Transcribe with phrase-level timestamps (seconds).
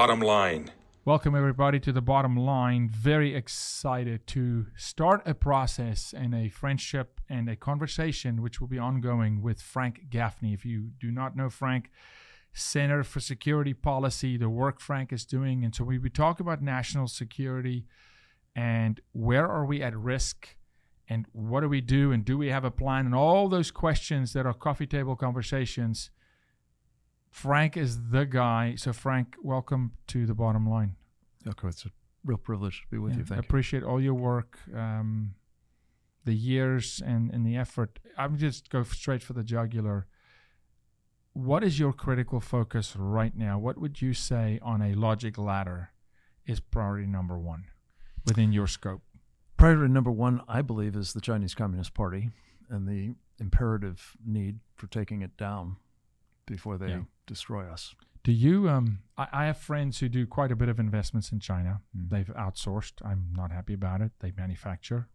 [0.00, 0.70] bottom line.
[1.04, 2.88] Welcome, everybody, to the bottom line.
[2.88, 8.78] Very excited to start a process and a friendship and a conversation which will be
[8.78, 10.54] ongoing with Frank Gaffney.
[10.54, 11.90] If you do not know Frank,
[12.54, 15.66] Center for Security Policy, the work Frank is doing.
[15.66, 17.84] And so we, we talk about national security
[18.56, 20.56] and where are we at risk
[21.10, 24.32] and what do we do and do we have a plan and all those questions
[24.32, 26.08] that are coffee table conversations.
[27.30, 28.74] Frank is the guy.
[28.76, 30.96] So, Frank, welcome to the bottom line.
[31.46, 31.90] Okay, it's a
[32.24, 33.24] real privilege to be with Yeah, you.
[33.24, 33.46] Thank you.
[33.48, 35.34] appreciate all your work, um,
[36.24, 37.98] the years and, and the effort.
[38.18, 40.06] I'm just go straight for the jugular.
[41.32, 43.58] What is your critical focus right now?
[43.58, 45.90] What would you say on a logic ladder
[46.44, 47.64] is priority number one
[48.26, 49.02] within your scope?
[49.56, 52.30] Priority number one, I believe, is the Chinese Communist Party
[52.68, 55.76] and the imperative need for taking it down
[56.46, 57.02] before they Yeah.
[57.26, 57.94] destroy us.
[58.22, 58.68] Do you?
[58.68, 61.80] Um, I, I have friends who do quite a bit of investments in China.
[61.96, 62.10] Mm.
[62.10, 63.04] They've outsourced.
[63.04, 64.12] I'm not happy about it.
[64.20, 65.08] They manufacture.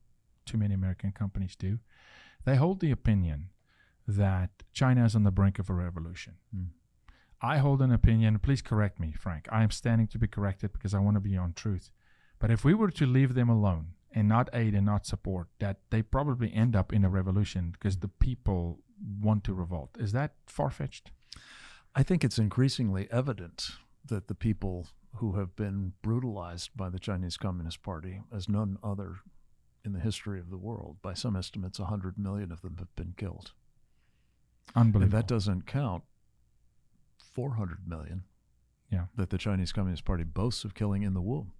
[0.45, 1.79] Too many American companies do.
[2.45, 3.49] They hold the opinion
[4.07, 6.35] that China is on the brink of a revolution.
[6.55, 6.69] Mm.
[7.41, 8.39] I hold an opinion.
[8.39, 9.47] Please correct me, Frank.
[9.51, 11.91] I am standing to be corrected because I want to be on truth.
[12.39, 15.79] But if we were to leave them alone and not aid and not support, that
[15.89, 18.79] they probably end up in a revolution because the people
[19.21, 19.91] want to revolt.
[19.99, 21.11] Is that far fetched?
[21.95, 23.71] I think it's increasingly evident
[24.05, 29.17] that the people who have been brutalized by the Chinese Communist Party, as none other
[29.83, 33.13] in the history of the world, by some estimates, 100 million of them have been
[33.17, 33.51] killed.
[34.75, 35.17] And Unbelievable.
[35.17, 36.03] that doesn't count
[37.33, 38.23] 400 million
[38.91, 39.05] Yeah.
[39.15, 41.51] that the Chinese Communist Party boasts of killing in the womb,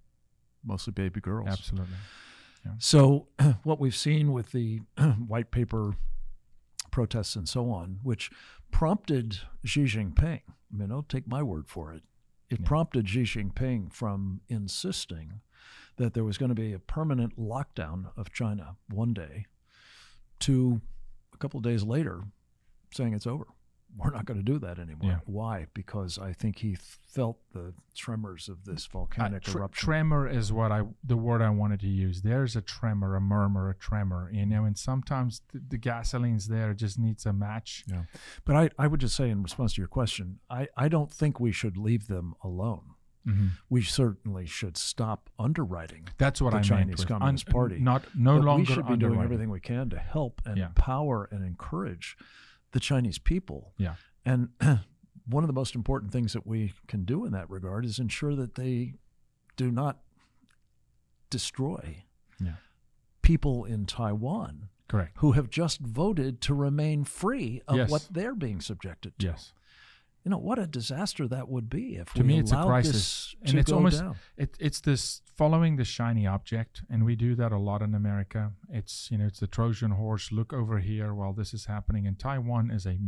[0.64, 1.48] mostly baby girls.
[1.48, 1.96] Absolutely.
[2.78, 3.28] So,
[3.62, 4.80] what we've seen with the
[5.26, 5.94] white paper
[6.96, 8.30] protests and so on, which
[8.70, 12.02] prompted Xi Jinping, I mean, don't take my word for it,
[12.48, 12.66] it Yeah.
[12.66, 15.42] prompted Xi Jinping from insisting
[15.96, 19.44] that there was going to be a permanent lockdown of China one day
[20.38, 20.80] to
[21.34, 22.22] a couple of days later
[22.94, 23.46] saying it's over.
[23.96, 25.10] We're not going to do that anymore.
[25.10, 25.18] Yeah.
[25.24, 25.66] Why?
[25.72, 29.84] Because I think he felt the tremors of this volcanic Uh, tre- eruption.
[29.86, 32.20] tremor is what I the word I wanted to use.
[32.22, 36.72] There's a tremor, a murmur, a tremor, you know, and sometimes the, the gasoline's there,
[36.72, 37.84] it just needs a match.
[37.88, 38.02] Yeah.
[38.44, 41.40] But I, I would just say, in response to your question, I, I don't think
[41.40, 42.90] we should leave them alone.
[43.68, 47.08] We certainly should stop underwriting That's what the I Chinese meant.
[47.08, 47.78] Communist un- Party.
[47.80, 50.66] Not no but longer we should be doing everything we can to help and Yeah.
[50.66, 52.16] empower and encourage
[52.76, 53.72] the Chinese people.
[53.78, 53.94] Yeah.
[54.26, 54.50] And
[55.26, 58.34] one of the most important things that we can do in that regard is ensure
[58.34, 58.92] that they
[59.56, 60.00] do not
[61.30, 62.04] destroy
[62.38, 62.56] Yeah.
[63.22, 65.12] people in Taiwan Correct.
[65.20, 67.90] who have just voted to remain free of Yes.
[67.90, 69.26] what they're being subjected to.
[69.28, 69.54] Yes.
[70.26, 73.36] You know what a disaster that would be if To we me, it's a crisis,
[73.42, 74.02] and to it's almost
[74.36, 78.50] it, it's this following the shiny object, and we do that a lot in America.
[78.68, 80.32] It's you know it's the Trojan horse.
[80.32, 82.98] Look over here while this is happening, and Taiwan is a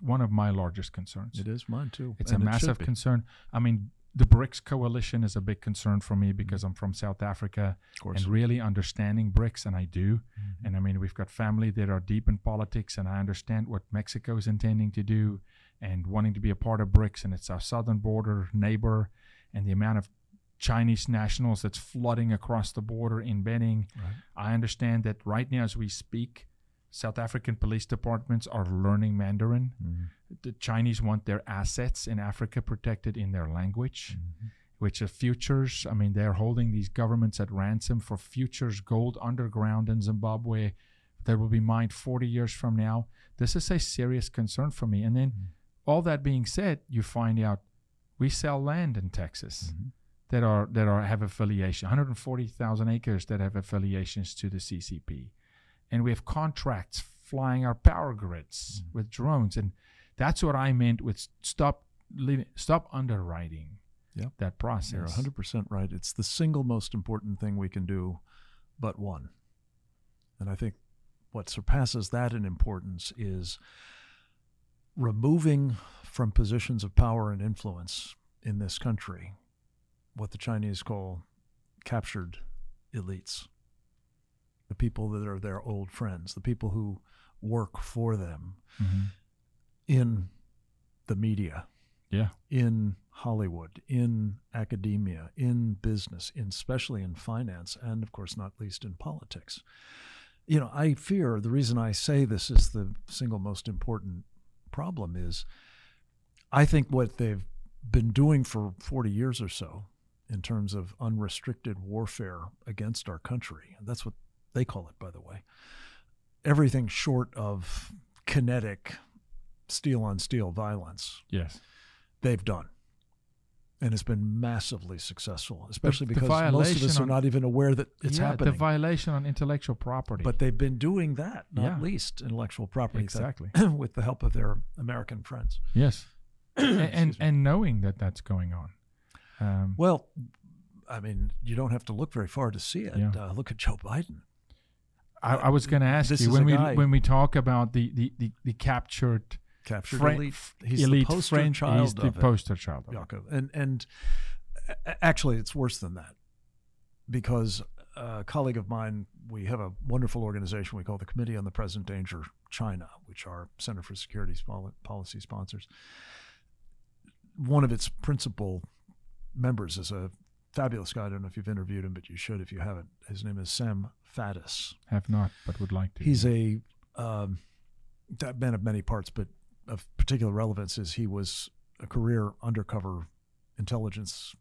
[0.00, 1.38] one of my largest concerns.
[1.38, 2.16] It is mine too.
[2.18, 3.24] It's and a massive concern.
[3.52, 7.22] I mean, the BRICS coalition is a big concern for me because I'm from South
[7.22, 7.78] Africa
[8.24, 10.16] and really understanding BRICS, and I do.
[10.16, 10.66] Mm-hmm.
[10.66, 13.82] And I mean, we've got family that are deep in politics, and I understand what
[13.90, 15.40] Mexico is intending to do
[15.80, 19.10] and wanting to be a part of BRICS, and it's our southern border neighbor,
[19.54, 20.08] and the amount of
[20.58, 23.88] Chinese nationals that's flooding across the border, embedding.
[23.96, 24.12] Right.
[24.36, 26.46] I understand that right now, as we speak,
[26.90, 30.08] South African police departments are learning Mandarin Mhm.
[30.42, 34.46] The Chinese want their assets in Africa protected in their language, Mm-hmm.
[34.78, 35.86] which are futures.
[35.90, 40.72] I mean, they're holding these governments at ransom for futures gold underground in Zimbabwe
[41.24, 43.06] that will be mined 40 years from now.
[43.36, 45.02] This is a serious concern for me.
[45.04, 45.44] And then, Mm-hmm.
[45.90, 47.60] all that being said, you find out
[48.18, 49.72] we sell land in Texas.
[49.74, 49.92] Mhm.
[50.28, 55.30] That are that are have affiliation, 140,000 acres that have affiliations to the CCP,
[55.90, 59.72] and we have contracts flying our power grids with drones, and
[60.16, 63.78] that's what I meant with stop leaving, stop underwriting
[64.14, 64.32] Yep.
[64.38, 64.92] that process.
[64.92, 65.90] You're 100% right.
[65.90, 68.20] It's the single most important thing we can do,
[68.78, 69.30] but one.
[70.38, 70.74] And I think
[71.30, 73.58] what surpasses that in importance is
[74.96, 79.34] removing from positions of power and influence in this country
[80.14, 81.22] what the Chinese call
[81.84, 82.38] captured
[82.94, 83.48] elites.
[84.68, 87.00] The people that are their old friends, the people who
[87.40, 89.06] work for them Mhm.
[89.92, 90.28] In
[91.06, 91.66] the media,
[92.10, 92.30] Yeah.
[92.50, 98.84] in Hollywood, in academia, in business, in especially in finance, and of course, not least
[98.84, 99.62] in politics.
[100.46, 104.24] You know, I fear the reason I say this is the single most important
[104.70, 105.44] problem is
[106.50, 107.44] I think what they've
[107.88, 109.84] been doing for 40 years or so
[110.28, 113.76] in terms of unrestricted warfare against our country.
[113.78, 114.14] And that's what
[114.54, 115.42] they call it, by the way.
[116.44, 117.92] Everything short of
[118.26, 118.94] kinetic
[119.72, 121.60] steel on steel violence, Yes.
[122.20, 122.68] they've done.
[123.80, 127.74] And it's been massively successful, especially the because most of us are not even aware
[127.74, 128.52] that it's yeah, happening.
[128.52, 130.22] The violation on intellectual property.
[130.22, 131.80] but they've been doing that, not Yeah.
[131.80, 133.50] least intellectual property, exactly.
[133.54, 135.60] that- with the help of their American friends.
[135.74, 136.06] yes.
[136.56, 138.70] and and, and knowing that that's going on.
[139.40, 140.06] Um, Well,
[140.88, 142.96] I mean, you don't have to look very far to see it.
[142.96, 143.10] Yeah.
[143.16, 144.18] Uh, look at Joe Biden.
[145.22, 147.72] I, I was going to ask This you when we guy- when we talk about
[147.72, 150.34] the the the, the captured Captured Fran- elite.
[150.64, 152.84] He's elite the poster French, child he's the of it, poster child.
[152.88, 153.22] Of it.
[153.30, 153.86] And and
[155.00, 156.14] actually, it's worse than that
[157.08, 157.62] because
[157.96, 161.50] a colleague of mine, we have a wonderful organization we call the Committee on the
[161.50, 164.34] Present Danger China, which our Center for Security
[164.82, 165.68] Policy sponsors.
[167.36, 168.62] One of its principal
[169.34, 170.10] members is a
[170.52, 171.06] fabulous guy.
[171.06, 172.88] I don't know if you've interviewed him, but you should if you haven't.
[173.08, 174.74] His name is Sam Faddis.
[174.90, 176.04] Have not, but would like to.
[176.04, 176.60] He's a
[176.96, 177.38] um,
[178.18, 179.28] that man of many parts, but
[179.72, 181.48] of particular relevance is he was
[181.80, 183.06] a career undercover
[183.58, 184.34] intelligence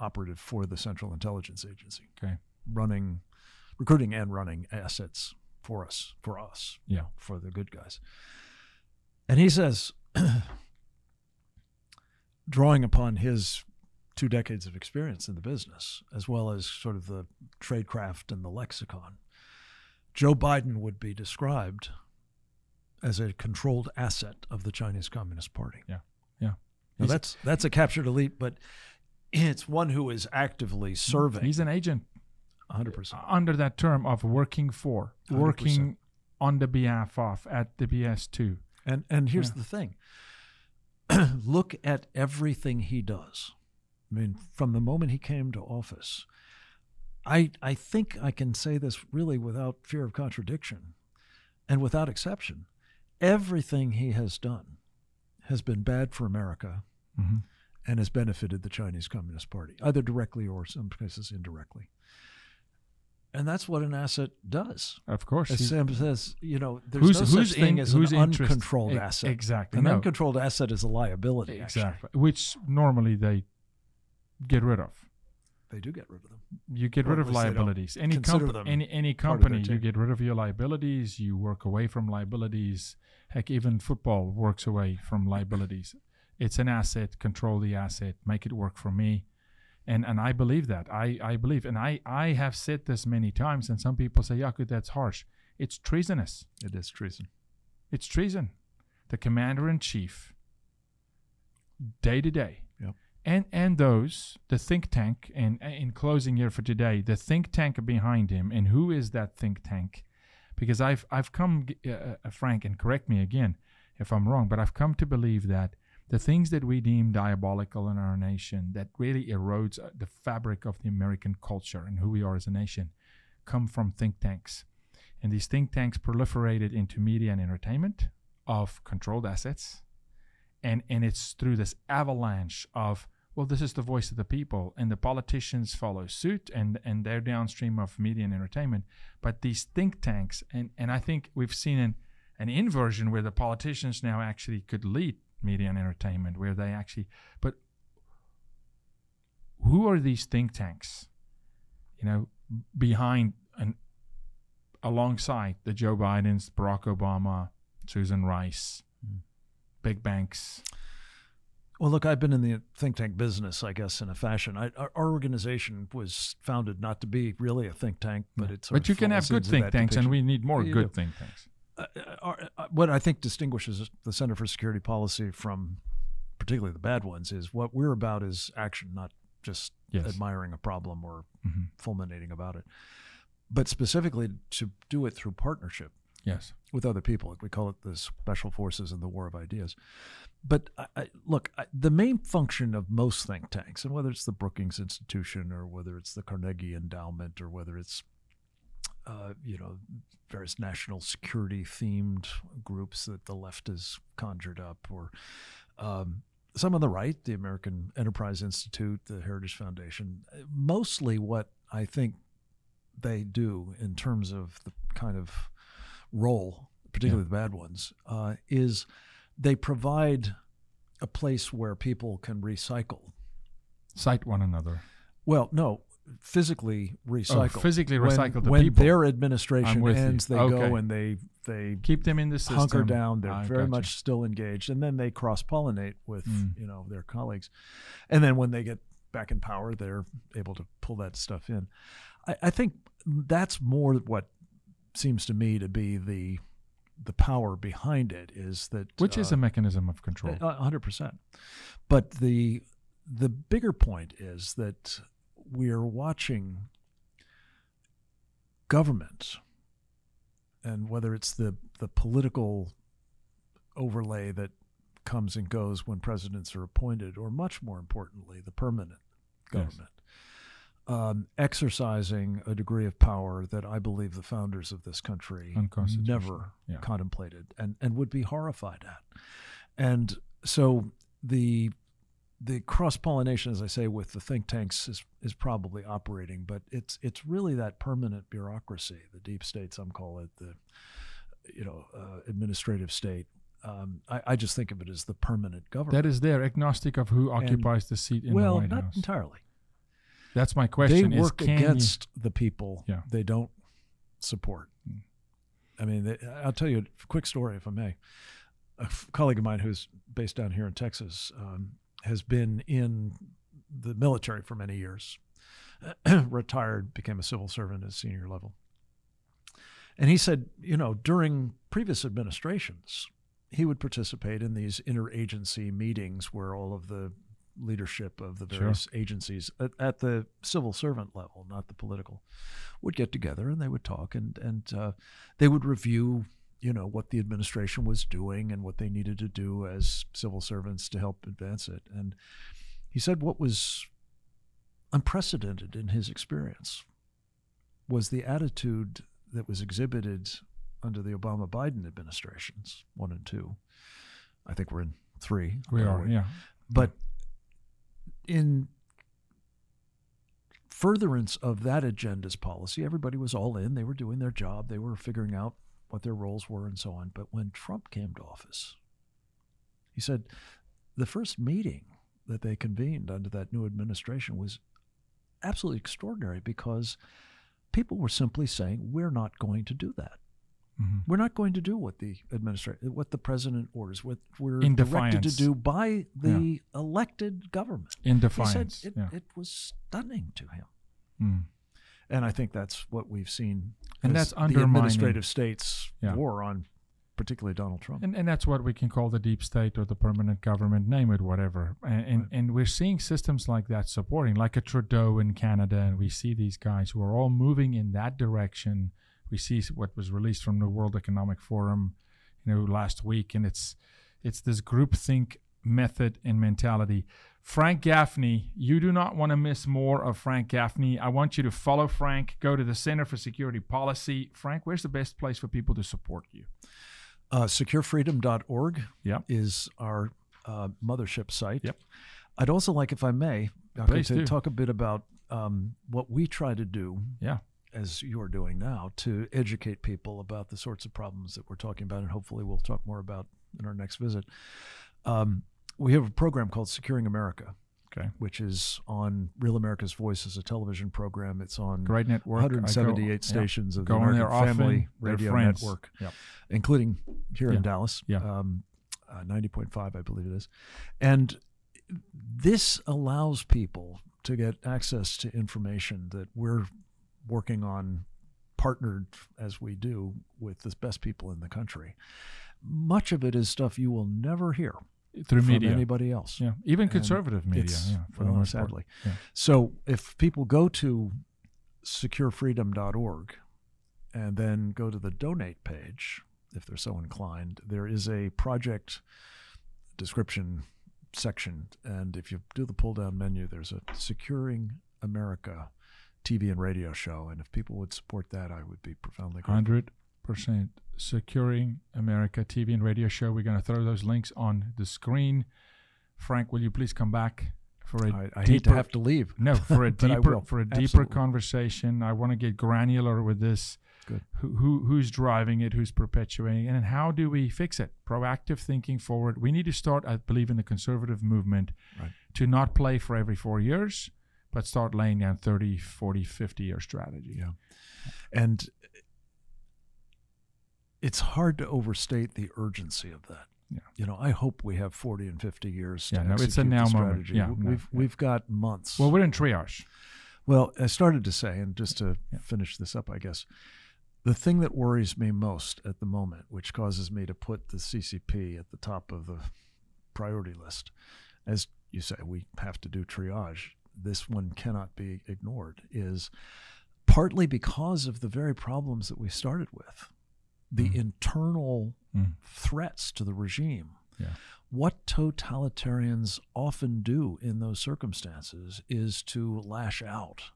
[0.00, 2.34] operative for the Central Intelligence Agency, okay.
[2.70, 3.20] running,
[3.78, 7.02] recruiting and running assets for us, for us, you Yeah.
[7.02, 8.00] know, for the good guys.
[9.28, 9.92] And he says,
[12.48, 13.64] drawing upon his
[14.16, 17.26] two decades of experience in the business, as well as sort of the
[17.60, 19.18] tradecraft and the lexicon,
[20.12, 21.90] Joe Biden would be described
[23.02, 25.78] as a controlled asset of the Chinese Communist Party.
[25.88, 25.98] Yeah.
[26.40, 26.52] Yeah.
[26.98, 28.54] Now that's that's a captured elite, but
[29.32, 31.44] it's one who is actively serving.
[31.44, 32.04] He's an agent
[32.70, 33.14] 100%.
[33.28, 35.38] under that term of working for, 100%.
[35.38, 35.96] working
[36.40, 38.56] on the behalf of at the BS2.
[38.86, 39.54] And and here's Yeah.
[39.56, 39.94] the thing.
[41.44, 43.52] Look at everything he does.
[44.10, 46.26] I mean, from the moment he came to office,
[47.24, 50.94] I I think I can say this really without fear of contradiction
[51.68, 52.66] and without exception.
[53.22, 54.78] Everything he has done
[55.48, 56.82] has been bad for America
[57.16, 57.36] hmm
[57.86, 61.88] and has benefited the Chinese Communist Party, either directly or some cases indirectly.
[63.34, 65.00] And that's what an asset does.
[65.08, 65.50] Of course.
[65.50, 68.18] As Sam says, you know, there's who's no who's such thing in, as who's an
[68.18, 69.30] uncontrolled e- asset.
[69.30, 69.78] Exactly.
[69.78, 69.94] An no.
[69.94, 71.60] uncontrolled asset is a liability.
[71.60, 71.82] actually.
[71.82, 72.10] Exactly.
[72.14, 73.44] Which normally they
[74.46, 74.92] get rid of.
[75.72, 76.40] They do get rid of them.
[76.68, 77.96] You get rid of least they don't liabilities.
[77.98, 81.18] Any comp- them any any part of their company, you get rid of your liabilities.
[81.18, 82.96] You work away from liabilities.
[83.28, 85.96] Heck, even football works away from liabilities.
[86.38, 87.18] It's an asset.
[87.18, 88.16] Control the asset.
[88.26, 89.24] Make it work for me.
[89.86, 90.92] And and I believe that.
[90.92, 91.64] I I believe.
[91.64, 93.70] And I I have said this many times.
[93.70, 95.24] And some people say, Jaco, that's harsh.
[95.58, 96.44] It's treasonous.
[96.62, 97.28] It is treason.
[97.90, 98.50] It's treason.
[99.08, 100.34] The commander in chief,
[102.02, 102.61] day to day.
[103.24, 105.30] And and those the think tank.
[105.34, 109.36] And in closing here for today, the think tank behind him, and who is that
[109.36, 110.04] think tank?
[110.56, 111.90] Because I've I've come, uh,
[112.24, 113.56] uh, Frank, and correct me again
[113.98, 115.76] if I'm wrong, but I've come to believe that
[116.08, 120.64] the things that we deem diabolical in our nation, that really erodes uh, the fabric
[120.64, 122.90] of the American culture and who we are as a nation,
[123.46, 124.64] come from think tanks.
[125.22, 128.08] And these think tanks proliferated into media and entertainment
[128.46, 129.82] of controlled assets.
[130.62, 134.74] And, and it's through this avalanche of, well, this is the voice of the people,
[134.76, 138.84] and the politicians follow suit and, and they're downstream of media and entertainment.
[139.20, 141.94] But these think tanks, and, and I think we've seen an,
[142.38, 147.06] an inversion where the politicians now actually could lead media and entertainment, where they actually,
[147.40, 147.54] but
[149.64, 151.08] who are these think tanks?
[152.00, 152.28] You know,
[152.76, 153.74] behind and
[154.82, 157.50] alongside the Joe Bidens, Barack Obama,
[157.86, 159.18] Susan Rice, Hmm.
[159.82, 160.62] big banks.
[161.82, 164.56] Well, look, I've been in the think tank business, I guess, in a fashion.
[164.56, 168.70] I, our, our organization was founded not to be really a think tank, but it's.
[168.70, 171.02] But you can have good think tanks, and we need more You good do.
[171.02, 171.48] think tanks.
[171.76, 171.86] uh,
[172.22, 175.78] uh, uh, what I think distinguishes the Center for Security Policy from
[176.38, 179.10] particularly the bad ones is what we're about is action, not
[179.42, 180.06] just Yes.
[180.06, 181.66] admiring a problem or Mhm.
[181.78, 182.64] fulminating about it,
[183.50, 185.90] but specifically to do it through partnership
[186.24, 186.52] Yes.
[186.72, 187.36] with other people.
[187.40, 189.74] We call it the special forces and the war of ideas.
[190.46, 194.24] But I, I, look, I, the main function of most think tanks, and whether it's
[194.24, 198.02] the Brookings Institution or whether it's the Carnegie Endowment or whether it's
[199.06, 199.78] uh, you know
[200.30, 202.26] various national security themed
[202.64, 205.10] groups that the left has conjured up, or
[205.78, 206.22] um,
[206.56, 210.22] some on the right, the American Enterprise Institute, the Heritage Foundation.
[210.54, 212.14] Mostly, what I think
[213.00, 215.50] they do in terms of the kind of
[216.12, 218.86] role, particularly the bad ones, uh, is
[219.38, 220.34] they provide
[221.00, 223.12] a place where people can recycle.
[223.94, 224.82] Cite one another.
[225.26, 225.80] Well, no,
[226.20, 227.56] physically recycle.
[227.56, 228.50] Oh, physically when, recycle the people.
[228.52, 228.84] when people.
[228.84, 230.02] their administration with you.
[230.02, 230.68] ends, they Okay.
[230.68, 232.56] go and they they Keep them in the system.
[232.56, 233.20] hunker down.
[233.20, 236.58] They're I very much still engaged, and then they cross pollinate with Mm.
[236.58, 237.50] you know their colleagues,
[238.08, 238.78] and then when they get
[239.10, 241.66] back in power, they're able to pull that stuff in.
[242.28, 242.74] I, I think
[243.06, 244.28] that's more what
[244.94, 246.38] seems to me to be the
[247.04, 250.36] the power behind it is that which is uh, a mechanism of control.
[250.40, 251.18] hundred percent.
[251.88, 252.62] But the
[253.10, 255.00] the bigger point is that
[255.50, 256.68] we're watching
[258.68, 259.36] government,
[260.62, 262.72] and whether it's the the political
[263.76, 264.50] overlay that
[265.04, 269.00] comes and goes when presidents are appointed, or much more importantly, the permanent
[269.50, 269.88] government.
[270.88, 275.56] Um, exercising a degree of power that I believe the founders of this country
[276.00, 276.78] never Yeah.
[276.78, 279.20] contemplated and, and would be horrified at.
[279.78, 280.90] And so
[281.22, 281.70] the
[282.44, 286.62] the cross pollination, as I say, with the think tanks is is probably operating, but
[286.72, 290.54] it's it's really that permanent bureaucracy, the deep state, some call it the
[291.54, 293.26] you know uh, administrative state.
[293.64, 296.02] Um, I, I just think of it as the permanent government.
[296.02, 298.70] That is there, agnostic of who occupies the seat in well, the White House.
[298.70, 299.38] Well, not entirely.
[300.34, 301.10] That's my question.
[301.10, 303.02] they work can against the people Yeah.
[303.10, 303.50] they don't
[304.20, 304.68] support.
[304.88, 305.00] Mm.
[305.78, 307.96] I mean, they, I'll tell you a quick story, if I may.
[308.78, 311.72] A colleague of mine who's based down here in Texas um,
[312.04, 313.12] has been in
[313.70, 315.18] the military for many years,
[316.28, 318.52] retired, became a civil servant at senior level.
[319.98, 323.06] And he said, you know, during previous administrations,
[323.50, 327.12] he would participate in these interagency meetings where all of the
[327.60, 328.60] leadership of the Sure.
[328.60, 332.22] various agencies at, at the civil servant level, not the political,
[332.80, 334.92] would get together and they would talk and and uh,
[335.38, 336.24] they would review,
[336.60, 340.40] you know, what the administration was doing and what they needed to do as civil
[340.40, 341.82] servants to help advance it.
[341.94, 342.14] And
[342.90, 343.86] he said what was
[344.92, 346.84] unprecedented in his experience
[347.88, 349.00] was the attitude
[349.32, 350.28] that was exhibited
[350.82, 353.56] under the Obama Biden administrations, one and two.
[354.46, 355.58] I think we're in three.
[355.70, 356.24] we are, yeah.
[356.68, 356.90] but
[358.26, 358.68] in
[360.68, 363.74] furtherance of that agenda's policy, everybody was all in.
[363.74, 364.68] They were doing their job.
[364.68, 365.54] They were figuring out
[365.88, 367.12] what their roles were and so on.
[367.14, 368.76] But when Trump came to office,
[369.94, 370.24] he said
[370.96, 371.84] the first meeting
[372.26, 374.58] that they convened under that new administration was
[375.42, 376.96] absolutely extraordinary because
[377.72, 380.18] people were simply saying, "We're not going to do that.
[380.80, 381.02] Mhm.
[381.06, 384.74] We're not going to do what the administration, what the president orders, what we're In
[384.74, 389.08] directed to do by the elected government." In defiance, He said it, yeah.
[389.12, 390.64] it was stunning to him.
[391.20, 391.42] Mm.
[392.10, 393.74] And I think that's what we've seen.
[394.02, 396.14] And that's the administrative states' Yeah.
[396.14, 396.66] war on,
[397.16, 398.02] particularly Donald Trump.
[398.02, 401.10] And, and that's what we can call the deep state or the permanent government, name
[401.12, 401.76] it whatever.
[401.82, 402.28] And, and, Right.
[402.32, 405.80] and we're seeing systems like that supporting, like a Trudeau in Canada.
[405.80, 408.92] And we see these guys who are all moving in that direction.
[409.32, 411.94] We see what was released from the World Economic Forum,
[412.44, 413.34] you know, last week.
[413.34, 413.74] And it's,
[414.22, 417.04] it's this groupthink method and mentality.
[417.40, 420.98] Frank Gaffney, you do not want to miss more of Frank Gaffney.
[420.98, 422.36] I want you to follow Frank.
[422.40, 424.30] Go to the Center for Security Policy.
[424.34, 426.44] Frank, where's the best place for people to support you?
[427.32, 429.18] Uh, securefreedom.org Yeah.
[429.28, 430.12] is our
[430.44, 431.62] uh, mothership site.
[431.64, 431.76] Yep.
[432.38, 434.02] I'd also like, if I may, Dr.
[434.02, 434.26] To do.
[434.26, 437.38] talk a bit about um, what we try to do, Yeah.
[437.74, 441.84] As you're doing now, to educate people about the sorts of problems that we're talking
[441.84, 443.26] about, and hopefully we'll talk more about
[443.58, 444.24] in our next visit.
[445.04, 445.42] Um,
[445.78, 447.54] we have a program called Securing America,
[447.96, 448.08] Okay.
[448.18, 451.40] which is on Real America's Voice as a television program.
[451.42, 452.38] It's on Great network.
[452.44, 453.18] I go- 178 yeah.
[453.20, 454.28] stations of the American.
[454.56, 455.34] Family Radio.
[455.36, 456.14] Network, Yep.
[456.50, 456.98] including
[457.34, 457.56] here Yeah.
[457.56, 458.18] in Dallas, Yeah.
[458.18, 458.62] um,
[459.08, 460.48] uh, 90.5, I believe it is.
[461.00, 461.38] And
[462.14, 466.66] this allows people to get access to information that we're
[467.28, 468.04] working on,
[468.56, 469.06] partnered
[469.38, 471.94] as we do with the best people in the country.
[472.62, 474.74] Much of it is stuff you will never hear
[475.26, 475.70] Through from media.
[475.72, 476.40] anybody else.
[476.40, 476.52] Yeah.
[476.64, 477.64] Even And conservative media.
[477.64, 478.04] It's- Yeah.
[478.12, 478.68] For the well, most part.
[478.70, 478.84] sadly.
[479.04, 479.12] Yeah.
[479.34, 481.10] So if people go to
[481.84, 483.34] securefreedom.org
[484.14, 486.22] and then go to the donate page,
[486.54, 489.00] if they're so inclined, there is a project
[489.96, 490.62] description
[491.14, 491.68] section.
[491.84, 495.70] And if you do the pull down menu, there's a Securing America
[496.24, 497.28] TV and radio show.
[497.30, 499.54] And if people would support that, I would be profoundly grateful.
[499.54, 499.90] Hundred
[500.22, 503.32] percent securing America TV and radio show.
[503.32, 505.44] We're going to throw those links on the screen.
[506.16, 507.52] Frank, will you please come back
[507.84, 509.34] for a I, I deeper, hate to have to leave.
[509.38, 511.14] no for a deeper for a deeper Absolutely.
[511.14, 512.02] conversation.
[512.02, 513.78] I want to get granular with this.
[514.06, 514.22] Good.
[514.38, 515.72] Who, who who's driving it?
[515.74, 516.70] Who's perpetuating it?
[516.70, 517.92] And how do we fix it?
[518.08, 519.40] Proactive thinking forward.
[519.40, 520.04] We need to start.
[520.06, 522.10] I believe in the conservative movement Right.
[522.34, 524.10] to not play for every four years,
[524.52, 527.36] but start laying down 30, 40, 50 year strategy.
[527.38, 527.52] Yeah.
[528.32, 528.64] And
[531.00, 533.46] it's hard to overstate the urgency of that.
[533.70, 533.78] Yeah.
[533.96, 536.64] You know, I hope we have 40 and 50 years to Yeah, no, it's a
[536.64, 536.92] now moment.
[537.26, 537.34] strategy.
[537.34, 537.98] Yeah, We- no, we've yeah.
[537.98, 538.98] we've got months.
[538.98, 539.84] Well, we're in triage.
[540.46, 542.38] Well, I started to say, and just to Yeah.
[542.40, 543.46] finish this up, I guess,
[544.24, 547.78] the thing that worries me most at the moment, which causes me to put the
[547.78, 549.40] CCP at the top of the
[550.14, 550.92] priority list,
[551.46, 553.70] as you say, we have to do triage.
[553.94, 556.30] This one cannot be ignored, is
[557.06, 560.08] partly because of the very problems that we started with
[560.70, 560.94] the Mhm.
[560.94, 562.34] internal Mm.
[562.42, 563.96] threats to the regime.
[564.18, 564.34] Yeah.
[564.70, 570.52] What totalitarians often do in those circumstances is to lash out,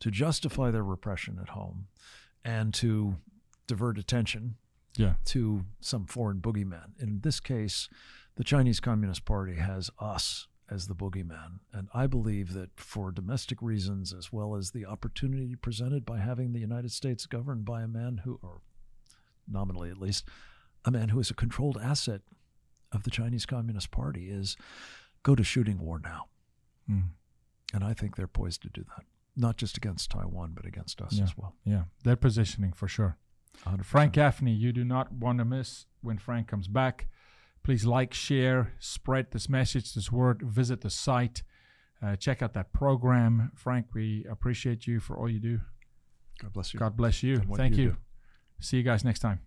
[0.00, 1.88] to justify their repression at home,
[2.44, 3.16] and to
[3.66, 4.56] divert attention
[4.96, 5.16] Yeah.
[5.26, 6.98] to some foreign boogeyman.
[6.98, 7.88] In this case,
[8.34, 11.58] the Chinese Communist Party has us as the boogeyman.
[11.72, 16.52] And I believe that for domestic reasons, as well as the opportunity presented by having
[16.52, 18.60] the United States governed by a man who, or
[19.48, 20.24] nominally at least,
[20.84, 22.22] a man who is a controlled asset
[22.92, 24.56] of the Chinese Communist Party, is
[25.22, 26.26] go to shooting war now.
[26.88, 27.10] Mm.
[27.74, 29.04] And I think they're poised to do that,
[29.36, 31.24] not just against Taiwan, but against us Yeah.
[31.24, 31.54] as well.
[31.64, 31.84] Yeah.
[32.04, 33.16] They're positioning for sure.
[33.64, 33.84] 100%.
[33.84, 37.08] Frank Gaffney, you do not want to miss when Frank comes back.
[37.62, 41.42] Please like, share, spread this message, this word, visit the site,
[42.02, 43.52] uh, check out that program.
[43.54, 45.60] Frank, we appreciate you for all you do.
[46.40, 46.80] God bless you.
[46.80, 47.38] God bless you.
[47.54, 47.96] Thank you you.
[48.60, 49.40] See you guys next time.